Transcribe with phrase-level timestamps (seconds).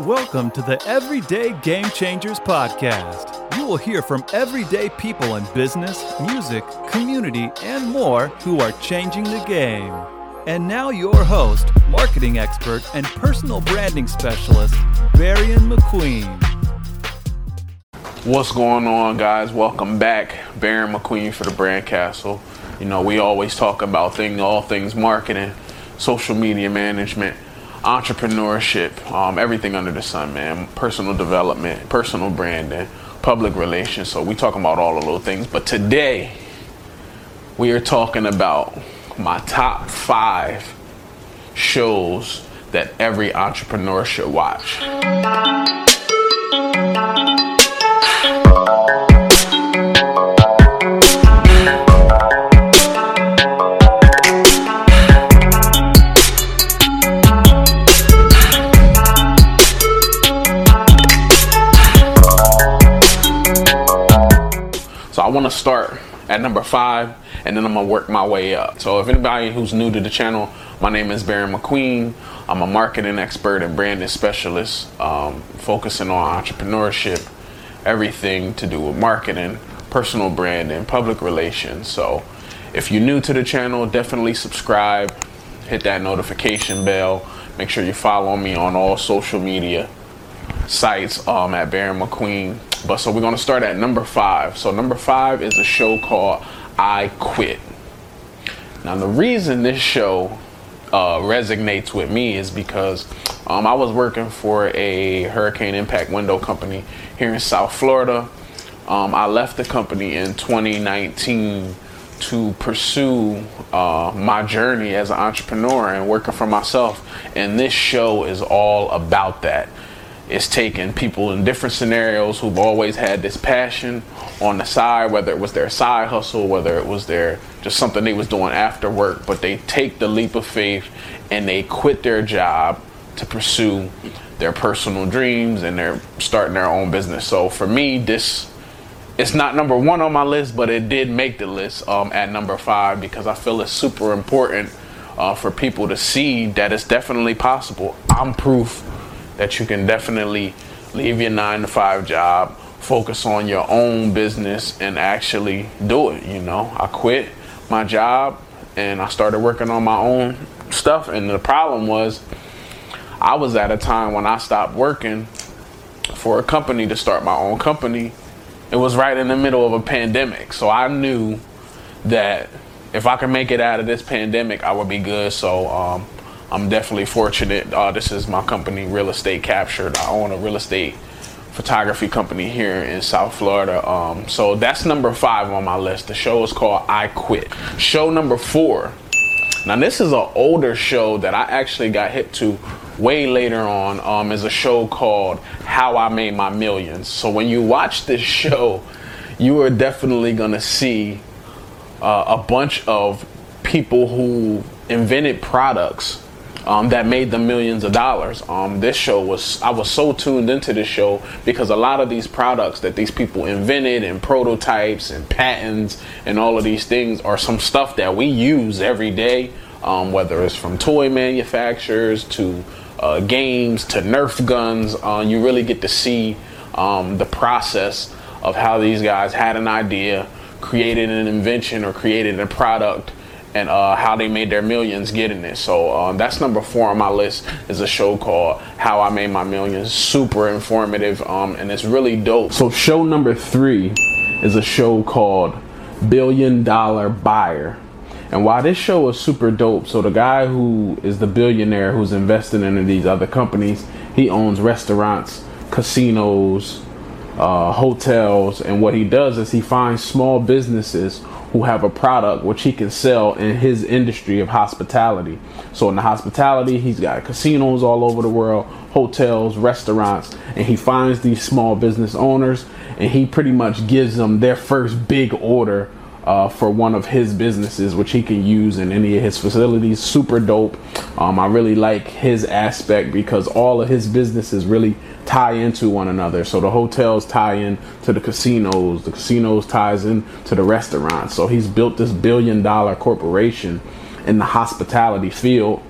[0.00, 3.56] Welcome to the Everyday Game Changers podcast.
[3.56, 9.24] You will hear from everyday people in business, music, community, and more who are changing
[9.24, 9.92] the game.
[10.48, 14.74] And now, your host, marketing expert, and personal branding specialist,
[15.12, 16.42] Barion McQueen.
[18.24, 19.52] What's going on, guys?
[19.52, 20.34] Welcome back.
[20.58, 22.40] Barion McQueen for the Brand Castle.
[22.80, 25.52] You know, we always talk about thing, all things marketing,
[25.98, 27.36] social media management,
[27.82, 30.66] entrepreneurship, um, everything under the sun, man.
[30.74, 32.88] Personal development, personal branding,
[33.22, 34.08] public relations.
[34.08, 35.46] So we talking about all of those things.
[35.46, 36.32] But today,
[37.58, 38.78] we are talking about
[39.18, 40.74] my top five
[41.54, 45.81] shows that every entrepreneur should watch.
[66.72, 68.80] Five, and then I'm gonna work my way up.
[68.80, 70.48] So if anybody who's new to the channel,
[70.80, 72.14] my name is Barion McQueen.
[72.48, 77.30] I'm a marketing expert and branding specialist, um, focusing on entrepreneurship,
[77.84, 79.58] everything to do with marketing,
[79.90, 81.88] personal branding, public relations.
[81.88, 82.22] So
[82.72, 85.12] if you're new to the channel, definitely subscribe,
[85.66, 87.28] hit that notification bell.
[87.58, 89.90] Make sure you follow me on all social media
[90.68, 92.56] sites um, at Barion McQueen.
[92.86, 94.56] But so we're gonna start at number five.
[94.56, 96.42] So number five is a show called
[96.78, 97.60] I Quit.
[98.84, 100.38] Now the reason this show
[100.92, 103.06] uh, resonates with me is because
[103.46, 106.84] um, I was working for a hurricane impact window company
[107.18, 108.28] here in South Florida.
[108.88, 111.74] Um, I left the company in 2019
[112.20, 117.04] to pursue uh, my journey as an entrepreneur and working for myself.
[117.34, 119.68] And this show is all about that.
[120.32, 124.02] It's taking people in different scenarios who've always had this passion
[124.40, 128.02] on the side, whether it was their side hustle, whether it was their just something
[128.02, 130.86] they was doing after work, but they take the leap of faith
[131.30, 132.80] and they quit their job
[133.16, 133.90] to pursue
[134.38, 137.26] their personal dreams and they're starting their own business.
[137.26, 138.50] So for me, this
[139.18, 142.32] it's not number one on my list, but it did make the list um, at
[142.32, 144.70] number five because I feel it's super important
[145.18, 147.94] uh, for people to see that it's definitely possible.
[148.08, 148.82] I'm proof
[149.36, 150.54] that you can definitely
[150.94, 156.24] leave your nine to five job, focus on your own business, and actually do it.
[156.26, 157.28] You know, I quit
[157.70, 158.40] my job
[158.76, 160.36] and I started working on my own
[160.70, 161.08] stuff.
[161.08, 162.22] And the problem was,
[163.20, 165.26] I was at a time when I stopped working
[166.14, 168.12] for a company to start my own company.
[168.70, 170.52] It was right in the middle of a pandemic.
[170.52, 171.38] So I knew
[172.04, 172.48] that
[172.92, 175.32] if I could make it out of this pandemic, I would be good.
[175.32, 176.06] So, um,
[176.52, 177.72] I'm definitely fortunate.
[177.72, 179.96] Uh, this is my company, Real Estate Captured.
[179.96, 180.94] I own a real estate
[181.52, 183.88] photography company here in South Florida.
[183.88, 186.08] Um, so that's number five on my list.
[186.08, 187.50] The show is called I Quit.
[187.78, 188.92] Show number four.
[189.66, 192.58] Now this is an older show that I actually got hit to
[192.98, 194.00] way later on.
[194.00, 197.08] Um, is a show called How I Made My Millions.
[197.08, 198.82] So when you watch this show,
[199.38, 201.18] you are definitely gonna see
[202.02, 203.26] uh, a bunch of
[203.62, 206.22] people who invented products
[206.66, 208.42] um, that made them millions of dollars.
[208.48, 212.08] Um, this show was I was so tuned into this show because a lot of
[212.08, 217.20] these products that these people invented and prototypes and patents and all of these things
[217.22, 219.52] are some stuff that we use every day.
[219.82, 222.64] Um, whether it's from toy manufacturers to
[223.00, 226.36] uh, games to Nerf guns, uh, you really get to see
[226.74, 230.28] um, the process of how these guys had an idea,
[230.60, 233.10] created an invention, or created a product
[233.54, 235.56] and uh, how they made their millions getting it.
[235.56, 239.28] So um, that's number four on my list is a show called How I Made
[239.28, 239.92] My Millions.
[239.92, 242.52] Super informative um, and it's really dope.
[242.52, 243.92] So show number three
[244.42, 245.54] is a show called
[246.08, 247.78] Billion Dollar Buyer.
[248.30, 252.12] And why this show is super dope, so the guy who is the billionaire who's
[252.12, 256.82] invested in these other companies, he owns restaurants, casinos,
[257.36, 261.22] uh, hotels, and what he does is he finds small businesses
[261.52, 265.38] who have a product which he can sell in his industry of hospitality.
[265.72, 270.76] So in the hospitality, he's got casinos all over the world, hotels, restaurants, and he
[270.76, 272.64] finds these small business owners
[272.96, 275.90] and he pretty much gives them their first big order
[276.24, 280.00] uh, for one of his businesses, which he can use in any of his facilities.
[280.00, 280.76] Super dope.
[281.18, 284.94] Um, I really like his aspect because all of his businesses really
[285.26, 286.44] tie into one another.
[286.44, 291.34] So the hotels tie in to the casinos, the casinos ties in to the restaurants.
[291.34, 293.80] So he's built this billion dollar corporation
[294.26, 295.82] in the hospitality field.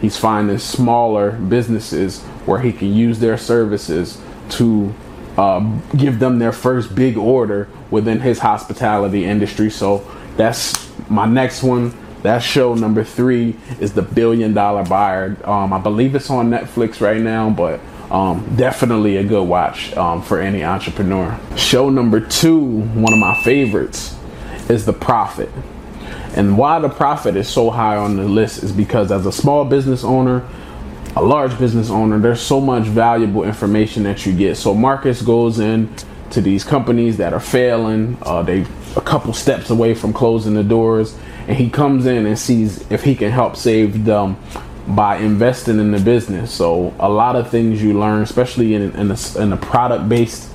[0.00, 4.20] he's finding smaller businesses where he can use their services
[4.50, 4.92] to
[5.40, 5.60] uh,
[5.96, 9.70] give them their first big order within his hospitality industry.
[9.70, 10.06] So
[10.36, 11.94] that's my next one.
[12.22, 15.38] That show number three is the Billion Dollar Buyer.
[15.48, 20.20] Um, I believe it's on Netflix right now, but um, definitely a good watch um,
[20.20, 21.40] for any entrepreneur.
[21.56, 24.14] Show number two, one of my favorites,
[24.68, 25.48] is The Profit.
[26.36, 29.64] And why The Profit is so high on the list is because as a small
[29.64, 30.46] business owner,
[31.16, 34.56] a large business owner, there's so much valuable information that you get.
[34.56, 35.92] So Marcus goes in
[36.30, 38.16] to these companies that are failing.
[38.22, 38.64] Uh, they
[38.96, 41.16] a couple steps away from closing the doors,
[41.46, 44.36] and he comes in and sees if he can help save them
[44.88, 46.52] by investing in the business.
[46.52, 50.50] So a lot of things you learn, especially in in a, in a product based